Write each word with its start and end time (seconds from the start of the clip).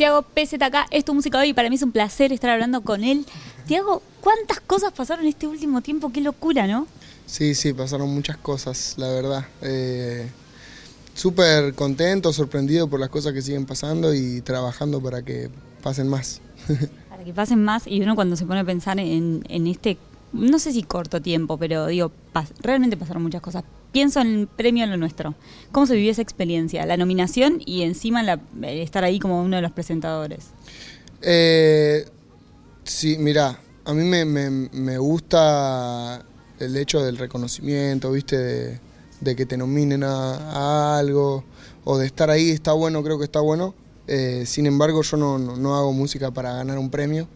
Tiago 0.00 0.22
PZK, 0.22 0.86
es 0.92 1.04
tu 1.04 1.12
música 1.12 1.38
hoy 1.38 1.52
para 1.52 1.68
mí 1.68 1.76
es 1.76 1.82
un 1.82 1.92
placer 1.92 2.32
estar 2.32 2.48
hablando 2.48 2.80
con 2.80 3.04
él. 3.04 3.26
Tiago, 3.66 4.02
¿cuántas 4.22 4.58
cosas 4.58 4.94
pasaron 4.94 5.26
este 5.26 5.46
último 5.46 5.82
tiempo? 5.82 6.10
Qué 6.10 6.22
locura, 6.22 6.66
¿no? 6.66 6.86
Sí, 7.26 7.54
sí, 7.54 7.74
pasaron 7.74 8.08
muchas 8.08 8.38
cosas, 8.38 8.94
la 8.96 9.08
verdad. 9.08 9.46
Eh, 9.60 10.26
Súper 11.12 11.74
contento, 11.74 12.32
sorprendido 12.32 12.88
por 12.88 12.98
las 12.98 13.10
cosas 13.10 13.34
que 13.34 13.42
siguen 13.42 13.66
pasando 13.66 14.14
y 14.14 14.40
trabajando 14.40 15.02
para 15.02 15.20
que 15.20 15.50
pasen 15.82 16.08
más. 16.08 16.40
para 17.10 17.22
que 17.22 17.34
pasen 17.34 17.62
más 17.62 17.86
y 17.86 18.00
uno 18.00 18.14
cuando 18.14 18.36
se 18.36 18.46
pone 18.46 18.60
a 18.60 18.64
pensar 18.64 18.98
en, 18.98 19.44
en 19.50 19.66
este, 19.66 19.98
no 20.32 20.58
sé 20.58 20.72
si 20.72 20.82
corto 20.82 21.20
tiempo, 21.20 21.58
pero 21.58 21.86
digo, 21.86 22.12
realmente 22.62 22.96
pasaron 22.96 23.22
muchas 23.22 23.42
cosas 23.42 23.64
pienso 23.92 24.20
en 24.20 24.40
el 24.40 24.46
premio 24.46 24.84
en 24.84 24.90
lo 24.90 24.96
nuestro. 24.96 25.34
¿Cómo 25.72 25.86
se 25.86 25.94
vivió 25.94 26.10
esa 26.10 26.22
experiencia? 26.22 26.86
La 26.86 26.96
nominación 26.96 27.60
y 27.64 27.82
encima 27.82 28.22
la, 28.22 28.40
estar 28.62 29.04
ahí 29.04 29.18
como 29.18 29.42
uno 29.42 29.56
de 29.56 29.62
los 29.62 29.72
presentadores. 29.72 30.46
Eh, 31.22 32.06
sí, 32.84 33.16
mira, 33.18 33.60
a 33.84 33.94
mí 33.94 34.04
me, 34.04 34.98
gusta 34.98 36.24
el 36.58 36.76
hecho 36.76 37.02
del 37.02 37.18
reconocimiento, 37.18 38.12
¿viste? 38.12 38.80
De, 39.20 39.36
que 39.36 39.44
te 39.46 39.56
nominen 39.56 40.02
a, 40.02 40.98
algo 40.98 41.44
o 41.84 41.98
de 41.98 42.06
estar 42.06 42.30
ahí, 42.30 42.50
está 42.50 42.72
bueno, 42.72 43.02
creo 43.02 43.18
que 43.18 43.24
está 43.24 43.40
bueno. 43.40 43.74
Eh, 44.06 44.44
sin 44.46 44.66
embargo, 44.66 45.02
yo 45.02 45.16
no 45.16 45.76
hago 45.76 45.92
música 45.92 46.30
para 46.30 46.54
ganar 46.54 46.78
un 46.78 46.90
premio. 46.90 47.28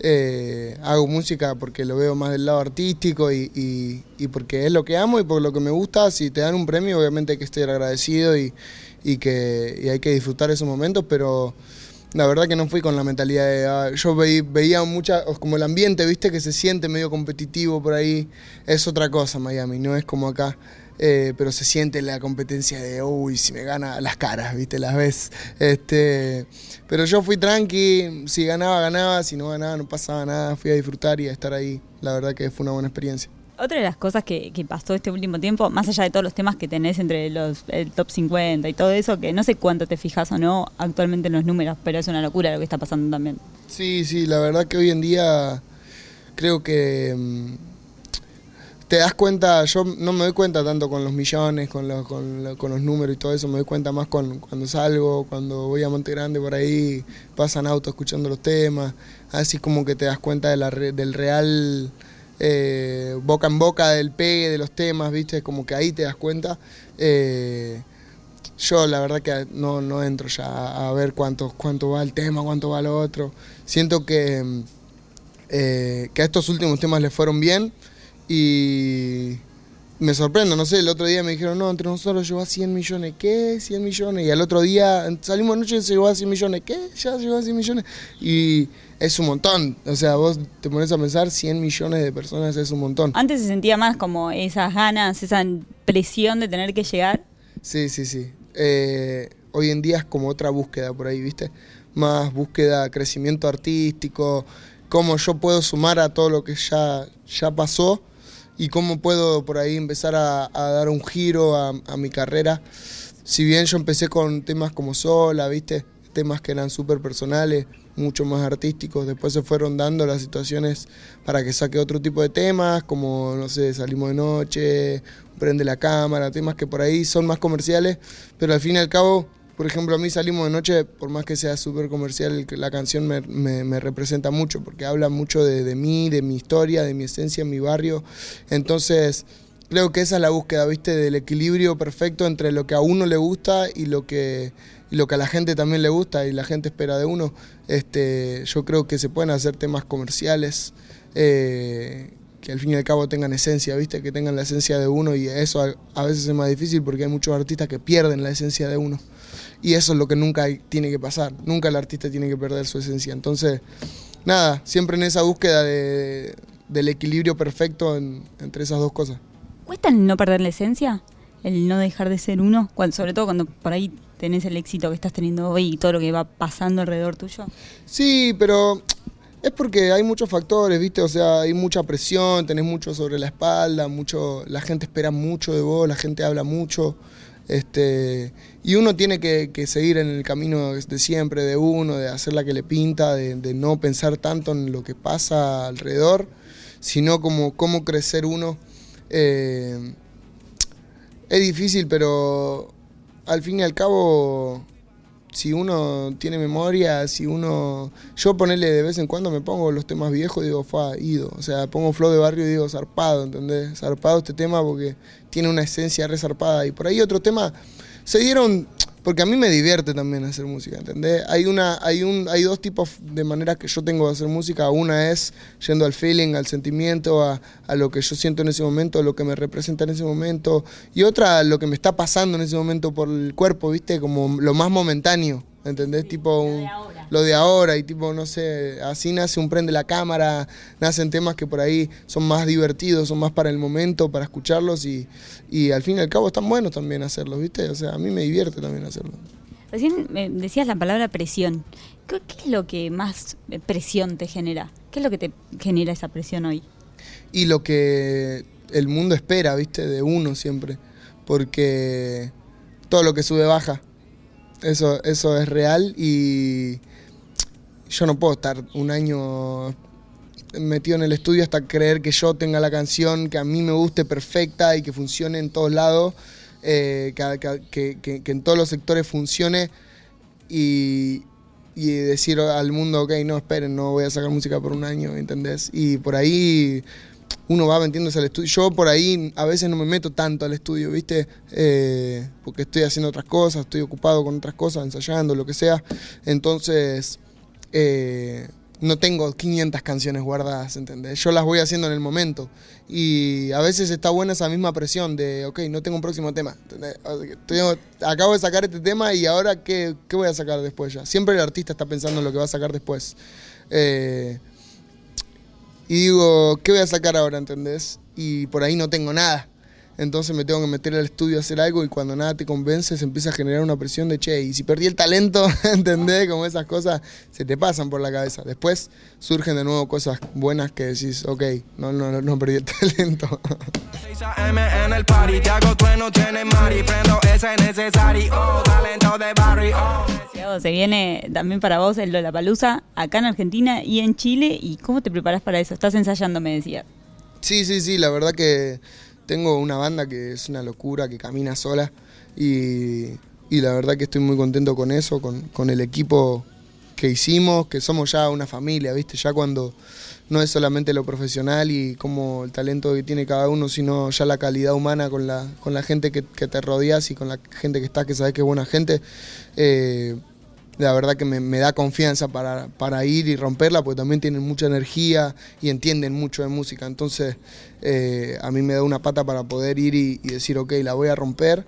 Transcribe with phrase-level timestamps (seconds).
[0.00, 4.96] Eh, hago música porque lo veo más del lado artístico y, porque es lo que
[4.96, 6.10] amo y por lo que me gusta.
[6.10, 8.52] Si te dan un premio, obviamente hay que estar agradecido y,
[9.18, 11.54] que hay que disfrutar esos momentos, pero
[12.12, 13.66] la verdad que no fui con la mentalidad de.
[13.66, 15.24] Ah, yo veía mucha.
[15.40, 18.28] como el ambiente, viste, que se siente medio competitivo por ahí.
[18.66, 20.56] Es otra cosa Miami, no es como acá.
[20.98, 24.78] Eh, pero se siente la competencia de, uy, si me gana las caras, ¿viste?
[24.78, 25.30] Las ves.
[25.58, 26.46] Este,
[26.88, 30.74] pero yo fui tranqui, si ganaba, ganaba, si no ganaba, no pasaba nada, fui a
[30.74, 31.80] disfrutar y a estar ahí.
[32.00, 33.30] La verdad que fue una buena experiencia.
[33.58, 36.56] Otra de las cosas que, pasó este último tiempo, más allá de todos los temas
[36.56, 39.96] que tenés entre los el top 50 y todo eso, que no sé cuánto te
[39.96, 43.10] fijas o no actualmente en los números, pero es una locura lo que está pasando
[43.10, 43.38] también.
[43.66, 45.62] Sí, sí, la verdad que hoy en día
[46.34, 47.54] creo que mm,
[48.88, 52.44] te das cuenta, yo no me doy cuenta tanto con los millones, con los, con,
[52.44, 55.88] los números y todo eso, me doy cuenta más con, cuando salgo, cuando voy a
[55.88, 58.94] Monte Grande por ahí, pasan autos escuchando los temas,
[59.32, 61.90] así como que te das cuenta de la, del real
[62.38, 65.42] eh, boca en boca del pegue de los temas, ¿viste?
[65.42, 66.58] Como que ahí te das cuenta.
[66.98, 67.82] Eh,
[68.58, 72.42] yo la verdad que no, no entro ya a, ver cuánto, cuánto va el tema,
[72.42, 73.32] cuánto va lo otro.
[73.64, 74.62] Siento que,
[75.48, 77.72] eh, que a estos últimos temas le fueron bien
[78.28, 79.38] y
[79.98, 82.74] me sorprendo, no sé, el otro día me dijeron, no, entre nosotros llegó a 100
[82.74, 83.58] millones, ¿qué?
[83.60, 84.26] 100 millones.
[84.26, 86.78] Y al otro día salimos anoche y llegó a 100 millones, ¿qué?
[86.96, 87.84] Ya llegó a 100 millones.
[88.20, 88.68] Y
[89.00, 92.70] es un montón, o sea, vos te pones a pensar, 100 millones de personas es
[92.70, 93.12] un montón.
[93.14, 95.42] Antes se sentía más como esas ganas, esa
[95.86, 97.24] presión de tener que llegar.
[97.62, 98.32] Sí, sí, sí.
[98.54, 101.50] Eh, hoy en día es como otra búsqueda por ahí, ¿viste?
[101.94, 104.44] Más búsqueda, crecimiento artístico,
[104.90, 108.02] cómo yo puedo sumar a todo lo que ya, ya pasó
[108.58, 112.62] y cómo puedo por ahí empezar a, dar un giro a, mi carrera.
[113.24, 115.84] Si bien yo empecé con temas como sola, ¿viste?
[116.12, 120.88] Temas que eran súper personales, mucho más artísticos, después se fueron dando las situaciones
[121.24, 125.02] para que saque otro tipo de temas, como, no sé, salimos de noche,
[125.38, 127.98] prende la cámara, temas que por ahí son más comerciales,
[128.38, 131.24] pero al fin y al cabo por ejemplo, a mí salimos de noche, por más
[131.24, 136.20] que sea súper comercial, la canción me, representa mucho, porque habla mucho de, mí, de
[136.20, 138.04] mi historia, de mi esencia, mi barrio.
[138.50, 139.24] Entonces,
[139.70, 140.94] creo que esa es la búsqueda, ¿viste?
[140.94, 144.52] Del equilibrio perfecto entre lo que a uno le gusta y lo que,
[144.90, 147.32] lo que a la gente también le gusta y la gente espera de uno.
[147.66, 150.74] Este, yo creo que se pueden hacer temas comerciales.
[151.14, 152.10] Eh,
[152.42, 154.02] que al fin y al cabo tengan esencia, ¿viste?
[154.02, 155.62] Que tengan la esencia de uno y eso
[155.94, 159.00] a veces es más difícil porque hay muchos artistas que pierden la esencia de uno.
[159.62, 161.32] Y eso es lo que nunca tiene que pasar.
[161.44, 163.12] Nunca el artista tiene que perder su esencia.
[163.12, 163.60] Entonces,
[164.24, 166.34] nada, siempre en esa búsqueda de,
[166.68, 169.18] del equilibrio perfecto entre esas dos cosas.
[169.64, 171.02] ¿Cuesta el no perder la esencia?
[171.42, 174.88] El no dejar de ser uno, cuando, sobre todo cuando por ahí tenés el éxito
[174.88, 177.46] que estás teniendo hoy y todo lo que va pasando alrededor tuyo.
[177.84, 178.82] Sí, pero
[179.42, 181.02] es porque hay muchos factores, ¿viste?
[181.02, 185.52] O sea, hay mucha presión, tenés mucho sobre la espalda, mucho, la gente espera mucho
[185.52, 186.96] de vos, la gente habla mucho.
[187.48, 188.32] Este,
[188.64, 192.44] y uno tiene que, seguir en el camino de siempre, de uno, de hacer la
[192.44, 196.26] que le pinta, de, no pensar tanto en lo que pasa alrededor,
[196.80, 198.58] sino como cómo crecer uno.
[199.10, 199.94] Eh,
[201.28, 202.72] es difícil, pero
[203.26, 204.64] al fin y al cabo
[205.36, 207.92] si uno tiene memoria, si uno...
[208.16, 211.30] Yo ponerle de vez en cuando me pongo los temas viejos y digo, fa, ido.
[211.36, 213.78] O sea, pongo flow de barrio y digo, zarpado, ¿entendés?
[213.78, 214.96] Zarpado este tema porque
[215.28, 216.66] tiene una esencia resarpada.
[216.66, 217.52] Y por ahí otro tema...
[218.04, 218.66] Se dieron
[219.06, 221.22] porque a mí me divierte también hacer música, ¿entendés?
[221.28, 224.68] Hay, una, hay, un, hay dos tipos de maneras que yo tengo de hacer música.
[224.70, 225.32] Una es
[225.64, 229.04] yendo al feeling, al sentimiento, a, a, lo que yo siento en ese momento, a
[229.04, 230.64] lo que me representa en ese momento.
[230.92, 234.00] Y otra, lo que me está pasando en ese momento por el cuerpo, ¿viste?
[234.00, 235.44] Como lo más momentáneo.
[235.66, 236.08] ¿Entendés?
[236.08, 236.48] tipo
[237.10, 240.48] lo de, ahora y tipo, no sé, así nace un prende la cámara,
[240.80, 244.84] nacen temas que por ahí son más divertidos, son más para el momento, para escucharlos
[244.84, 245.06] y,
[245.50, 247.68] y al fin y al cabo están buenos también hacerlos, ¿viste?
[247.68, 249.12] O sea, a mí me divierte también hacerlo.
[249.70, 251.64] Recién me decías la palabra presión.
[252.06, 253.36] ¿Qué, ¿Qué, es lo que más
[253.66, 254.70] presión te genera?
[254.90, 256.62] ¿Qué es lo que te genera esa presión hoy?
[257.32, 260.78] Y lo que el mundo espera, viste, de uno siempre.
[261.24, 262.32] Porque
[262.88, 263.80] todo lo que sube baja.
[264.62, 266.80] Eso, eso es real y
[267.88, 269.74] yo no puedo estar un año
[270.58, 273.72] metido en el estudio hasta creer que yo tenga la canción que a mí me
[273.72, 276.14] guste perfecta y que funcione en todos lados,
[276.62, 277.12] eh,
[277.70, 279.70] que, que, en todos los sectores funcione
[280.48, 281.22] y,
[281.74, 285.16] y, decir al mundo, ok, no, esperen, no voy a sacar música por un año,
[285.16, 285.70] ¿entendés?
[285.72, 286.82] Y por ahí
[287.48, 288.48] uno va metiéndose al estudio.
[288.48, 291.28] Yo por ahí a veces no me meto tanto al estudio, ¿viste?
[291.52, 295.82] Eh, porque estoy haciendo otras cosas, estoy ocupado con otras cosas, ensayando, lo que sea.
[296.24, 297.18] Entonces...
[297.72, 298.48] Eh,
[298.80, 301.22] no tengo 500 canciones guardadas, ¿entendés?
[301.22, 302.48] Yo las voy haciendo en el momento.
[302.88, 306.56] Y a veces está buena esa misma presión de, ok, no tengo un próximo tema.
[308.02, 311.06] acabo de sacar este tema y ahora, ¿qué, ¿qué, voy a sacar después ya?
[311.06, 313.16] Siempre el artista está pensando en lo que va a sacar después.
[313.70, 314.38] Eh,
[315.88, 318.00] y digo, ¿qué voy a sacar ahora, ¿entendés?
[318.16, 319.48] Y por ahí no tengo nada
[319.98, 322.96] entonces me tengo que meter al estudio a hacer algo y cuando nada te convence
[322.96, 326.28] se empieza a generar una presión de che, y si perdí el talento, ¿entendés?
[326.28, 327.00] Como esas cosas
[327.30, 328.42] se te pasan por la cabeza.
[328.44, 331.42] Después surgen de nuevo cosas buenas que decís, ok,
[331.78, 332.64] no, no, no perdí el
[332.96, 333.40] talento.
[340.60, 344.58] Se viene también para vos el Lollapalooza acá en Argentina y en Chile.
[344.60, 345.74] ¿Y cómo te preparas para eso?
[345.74, 346.84] Estás ensayando, me decía.
[347.40, 348.80] Sí, sí, sí, la verdad que
[349.26, 351.92] tengo una banda que es una locura, que camina sola
[352.36, 353.18] y,
[353.50, 356.44] la verdad que estoy muy contento con eso, con, el equipo
[356.94, 359.16] que hicimos, que somos ya una familia, ¿viste?
[359.16, 359.74] Ya cuando
[360.28, 364.24] no es solamente lo profesional y como el talento que tiene cada uno, sino ya
[364.24, 367.80] la calidad humana con la, con la gente que, te rodeas y con la gente
[367.80, 369.00] que está, que sabes que es buena gente.
[369.56, 370.16] Eh,
[370.78, 374.66] la verdad que me, da confianza para, para, ir y romperla, porque también tienen mucha
[374.66, 376.86] energía y entienden mucho de música.
[376.86, 377.36] Entonces,
[377.82, 381.08] eh, a mí me da una pata para poder ir y, decir, ok, la voy
[381.08, 381.64] a romper.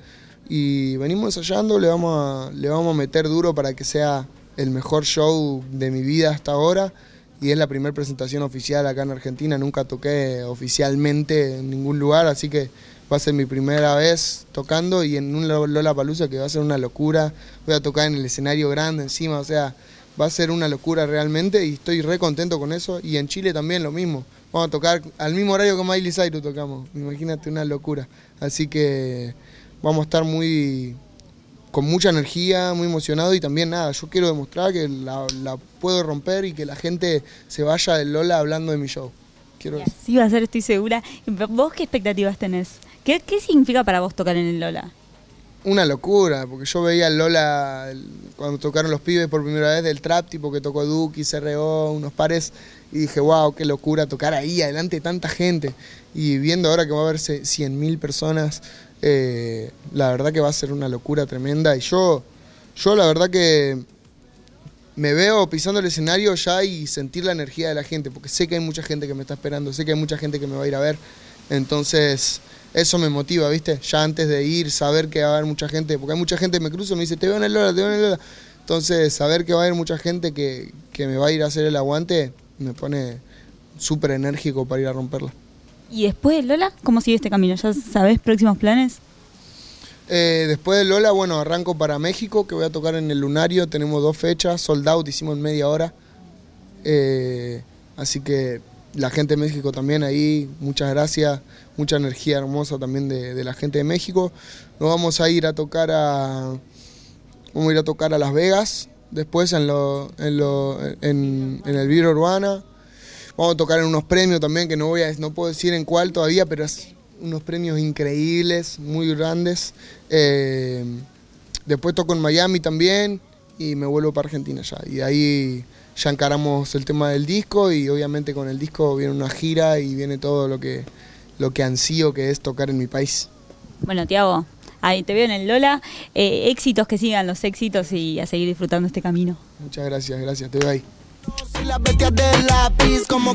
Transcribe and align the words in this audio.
Y 0.49 0.97
venimos 0.99 1.37
ensayando, 1.37 1.79
le 1.79 1.89
vamos, 1.89 2.49
a, 2.49 2.53
le 2.53 2.69
vamos 2.69 2.95
a 2.95 2.99
meter 2.99 3.29
duro 3.29 3.55
para 3.55 3.75
que 3.75 3.85
sea 3.85 4.27
el 4.57 4.71
mejor 4.71 5.05
show 5.05 5.63
de 5.73 5.91
mi 5.91 6.03
vida 6.03 6.31
hasta 6.31 6.53
ahora. 6.53 6.93
Y 7.41 7.51
es 7.51 7.59
la 7.59 7.67
primera 7.67 7.95
presentación 7.95 8.43
oficial 8.43 8.87
acá 8.87 9.03
en 9.03 9.13
Argentina, 9.13 9.57
nunca 9.57 9.85
toqué 9.85 10.43
oficialmente 10.43 11.59
en 11.59 11.71
ningún 11.71 11.99
lugar, 11.99 12.27
así 12.27 12.49
que 12.49 12.69
va 13.11 13.17
a 13.17 13.21
ser 13.21 13.35
mi 13.35 13.47
primera 13.47 13.95
vez 13.95 14.47
tocando 14.53 15.03
y 15.03 15.17
en 15.17 15.35
un 15.35 15.49
Lola 15.49 15.95
Palusa 15.95 16.29
que 16.29 16.39
va 16.39 16.47
a 16.47 16.49
ser 16.49 16.61
una 16.61 16.79
locura. 16.79 17.33
Voy 17.67 17.75
a 17.75 17.81
tocar 17.81 18.07
en 18.07 18.15
el 18.15 18.25
escenario 18.25 18.69
grande 18.69 19.05
encima, 19.05 19.39
o 19.39 19.45
sea, 19.45 19.75
va 20.21 20.27
a 20.27 20.31
ser 20.31 20.51
una 20.51 20.69
locura 20.69 21.07
realmente 21.07 21.65
y 21.65 21.75
estoy 21.75 22.03
re 22.03 22.19
contento 22.19 22.59
con 22.59 22.73
eso. 22.73 23.01
Y 23.03 23.17
en 23.17 23.29
Chile 23.29 23.53
también 23.53 23.83
lo 23.83 23.93
mismo. 23.93 24.25
Vamos 24.53 24.69
a 24.69 24.71
tocar 24.71 25.03
al 25.19 25.35
mismo 25.35 25.53
horario 25.53 25.77
que 25.77 25.85
Miley 25.85 26.13
Cyrus 26.13 26.43
tocamos. 26.43 26.89
Imagínate 26.95 27.51
una 27.51 27.65
locura. 27.65 28.09
Así 28.41 28.69
que 28.69 29.35
vamos 29.83 30.01
a 30.01 30.05
estar 30.05 30.25
muy 30.25 30.97
con 31.71 31.85
mucha 31.85 32.11
energía, 32.11 32.73
muy 32.75 32.87
emocionado 32.87 33.35
y 33.35 33.41
también 33.41 33.71
nada, 33.71 33.93
yo 33.93 34.09
quiero 34.09 34.27
demostrar 34.27 34.73
que 34.73 34.89
la, 34.89 35.27
la 35.43 35.59
puedo 35.81 36.03
romper 36.03 36.47
y 36.47 36.55
que 36.55 36.65
la 36.65 36.75
gente 36.75 37.23
se 37.47 37.63
vaya 37.63 37.95
del 37.97 38.13
Lola 38.13 38.39
hablando 38.39 38.73
de 38.73 38.79
mi 38.79 38.87
show. 38.87 39.13
Quiero... 39.59 39.83
Sí, 40.05 40.17
va 40.17 40.25
a 40.25 40.31
ser, 40.31 40.45
estoy 40.45 40.63
segura. 40.63 41.03
¿Vos 41.27 41.73
qué 41.73 41.85
expectativas 41.85 42.39
tenés? 42.39 42.79
¿Qué, 43.05 43.23
significa 43.41 43.85
para 43.85 44.01
vos 44.01 44.15
tocar 44.15 44.37
en 44.37 44.47
el 44.47 44.61
Lola? 44.61 44.91
Una 45.65 45.85
locura, 45.85 46.47
porque 46.47 46.67
yo 46.67 46.83
veía 46.83 47.07
el 47.09 47.17
Lola 47.17 47.91
cuando 48.37 48.59
tocaron 48.59 48.91
los 48.91 49.01
pibes 49.01 49.29
por 49.29 49.43
primera 49.43 49.75
vez 49.75 49.83
del 49.83 50.01
trap, 50.01 50.29
tipo 50.29 50.53
que 50.53 50.61
tocó 50.61 50.85
Duki, 50.85 51.25
CRO, 51.25 51.93
unos 51.93 52.13
pares, 52.13 52.53
y 52.93 52.99
dije, 52.99 53.21
wow, 53.21 53.55
qué 53.55 53.65
locura 53.65 54.07
tocar 54.07 54.35
ahí, 54.35 54.63
adelante 54.63 54.97
de 54.97 55.01
tanta 55.01 55.29
gente. 55.29 55.75
Y 56.15 56.39
viendo 56.39 56.69
ahora 56.69 56.87
que 56.87 56.93
va 56.93 57.01
a 57.01 57.05
haber 57.05 57.17
100.000 57.17 57.99
personas, 57.99 58.63
eh, 59.03 59.71
la 59.93 60.11
verdad 60.11 60.33
que 60.33 60.41
va 60.41 60.49
a 60.49 60.53
ser 60.53 60.73
una 60.73 60.89
locura 60.89 61.27
tremenda. 61.27 61.77
Y 61.77 61.81
yo, 61.81 62.23
yo 62.77 62.95
la 62.95 63.07
verdad 63.07 63.31
que 63.31 63.79
me 64.99 65.15
veo 65.15 65.49
pisando 65.49 65.79
el 65.79 65.87
escenario 65.87 66.35
ya 66.35 66.65
y 66.65 66.89
sentir 66.89 67.25
la 67.25 67.31
energía 67.31 67.69
de 67.69 67.75
la 67.77 67.85
gente, 67.85 68.11
porque 68.11 68.29
sé 68.29 68.49
que 68.49 68.57
hay 68.57 68.61
mucha 68.61 68.83
gente 68.83 69.07
que 69.07 69.15
me 69.15 69.23
está 69.23 69.35
esperando, 69.35 69.73
sé 69.73 69.85
que 69.85 69.93
hay 69.93 69.99
mucha 69.99 70.19
gente 70.19 70.41
que 70.41 70.49
me 70.49 70.57
va 70.57 70.65
a 70.65 70.69
ir 70.69 70.75
a 70.75 70.81
ver. 70.81 70.99
Entonces, 71.51 72.41
eso 72.75 72.99
me 72.99 73.09
motiva, 73.09 73.49
¿viste? 73.49 73.79
Ya 73.79 74.03
antes 74.03 74.29
de 74.29 74.45
ir, 74.45 74.73
saber 74.73 75.09
que 75.09 75.23
va 75.23 75.29
a 75.29 75.33
haber 75.35 75.47
mucha 75.47 75.69
gente, 75.69 75.97
porque 75.99 76.15
hay 76.15 76.19
mucha 76.19 76.37
gente 76.37 76.59
que 76.59 76.65
me 76.65 76.71
cruza 76.73 76.95
y 76.95 76.97
me 76.97 77.03
dice, 77.03 77.17
te 77.17 77.29
veo 77.29 77.37
en 77.37 77.45
el 77.45 77.55
Lola, 77.55 77.69
te 77.69 77.81
veo 77.81 77.87
en 77.87 77.95
el 77.95 78.03
Lola. 78.03 78.21
Entonces, 78.59 79.13
saber 79.15 79.45
que 79.45 79.55
va 79.55 79.61
a 79.61 79.65
haber 79.67 79.77
mucha 79.77 79.99
gente 79.99 80.33
que, 80.33 80.73
me 80.99 81.17
va 81.17 81.29
a 81.29 81.33
ir 81.33 81.45
a 81.45 81.47
hacer 81.47 81.65
el 81.65 81.77
aguante, 81.77 82.33
me 82.59 82.75
pone 82.75 83.19
súper 83.79 84.11
enérgico 84.11 84.67
para 84.67 84.83
ir 84.83 84.89
a 84.89 84.93
romperla. 84.93 85.33
¿Y 85.93 86.07
después 86.07 86.37
de 86.39 86.43
Lola, 86.43 86.73
cómo 86.83 87.01
sigue 87.01 87.15
este 87.15 87.31
camino? 87.31 87.55
¿Ya 87.55 87.73
sabes 87.73 88.19
próximos 88.19 88.59
planes? 88.59 88.99
Eh, 90.11 90.47
después 90.49 90.79
de 90.79 90.85
Lola, 90.87 91.11
bueno, 91.11 91.39
arranco 91.39 91.77
para 91.77 91.99
México, 91.99 92.47
que 92.47 92.55
voy 92.55 92.65
a 92.65 92.71
tocar 92.71 92.95
en 92.95 93.11
el 93.11 93.21
Lunario. 93.21 93.67
Tenemos 93.67 94.03
dos 94.03 94.17
fechas, 94.17 94.61
sold 94.61 94.89
out, 94.89 95.07
hicimos 95.07 95.37
en 95.37 95.43
media 95.43 95.69
hora. 95.69 95.93
Eh, 96.85 97.63
así 97.97 98.21
que 98.21 98.61
la 98.95 99.11
gente 99.11 99.35
de 99.35 99.41
México 99.41 99.71
también 99.71 100.03
ahí, 100.03 100.49
muchas 100.61 100.91
gracias, 100.91 101.41
mucha 101.77 101.97
energía 101.97 102.39
hermosa 102.39 102.79
también 102.79 103.09
de, 103.09 103.45
la 103.45 103.53
gente 103.53 103.79
de 103.79 103.85
México. 103.85 104.33
Nos 104.81 104.89
vamos 104.89 105.21
a 105.21 105.29
ir 105.29 105.47
a 105.47 105.53
tocar 105.53 105.91
a 105.91 106.55
vamos 107.53 107.71
a 107.71 107.73
ir 107.73 107.79
a 107.79 107.83
tocar 107.83 108.15
a 108.15 108.19
Las 108.19 108.33
Vegas, 108.33 108.89
después 109.11 109.53
en 109.53 109.67
lo, 109.67 110.11
en, 110.19 110.37
lo, 110.39 110.79
en, 111.03 111.63
el 111.67 111.89
Viro 111.89 112.11
Urbana. 112.11 112.65
Vamos 113.37 113.55
a 113.55 113.57
tocar 113.57 113.79
en 113.79 113.85
unos 113.85 114.05
premios 114.05 114.41
también 114.41 114.69
que 114.69 114.77
no 114.77 114.87
voy 114.87 115.03
a 115.03 115.13
no 115.19 115.35
puedo 115.35 115.49
decir 115.49 115.75
en 115.75 115.85
cuál 115.85 116.13
todavía, 116.13 116.47
pero 116.47 116.65
es 116.65 116.89
unos 117.21 117.43
premios 117.43 117.79
increíbles, 117.79 118.79
muy 118.79 119.15
grandes. 119.15 119.75
Eh, 120.11 120.85
después 121.67 121.95
toco 121.95 122.15
en 122.15 122.21
Miami 122.21 122.61
también 122.61 123.21
y 123.59 123.75
me 123.75 123.87
vuelvo 123.87 124.13
para 124.13 124.27
Argentina 124.27 124.63
ya. 124.63 124.79
Y 124.87 125.01
ahí 125.01 125.65
ya 125.97 126.11
encaramos 126.11 126.75
el 126.75 126.85
tema 126.85 127.11
del 127.11 127.27
disco 127.27 127.73
y 127.73 127.89
obviamente 127.89 128.33
con 128.33 128.49
el 128.49 128.59
disco 128.59 128.97
viene 128.97 129.13
una 129.13 129.29
gira 129.29 129.81
y 129.81 129.95
viene 129.95 130.19
todo 130.19 130.49
lo 130.49 130.61
que, 130.61 130.85
lo 131.39 131.51
que 131.51 131.63
ansío 131.63 132.15
que 132.15 132.31
es 132.31 132.41
tocar 132.41 132.71
en 132.71 132.79
mi 132.79 132.87
país. 132.87 133.29
Bueno, 133.81 134.07
Tiago, 134.07 134.47
ahí 134.81 135.03
te 135.03 135.15
veo 135.15 135.25
en 135.25 135.33
el 135.33 135.49
Lola. 135.49 135.83
Eh, 136.15 136.51
éxitos 136.51 136.87
que 136.87 136.99
sigan 136.99 137.27
los 137.27 137.43
éxitos 137.45 137.93
y 137.93 138.21
a 138.21 138.27
seguir 138.27 138.49
disfrutando 138.49 138.87
este 138.87 139.03
camino. 139.03 139.37
Muchas 139.59 139.85
gracias, 139.85 140.21
gracias, 140.21 140.51
te 140.51 140.59
veo 140.59 140.71
ahí. 140.71 140.83
como 143.09 143.35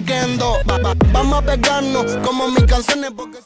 Vamos 1.12 1.34
a 1.34 1.42
pegarnos 1.46 2.16
como 2.26 2.48
mis 2.50 2.64
canciones 2.64 3.12
porque 3.16 3.40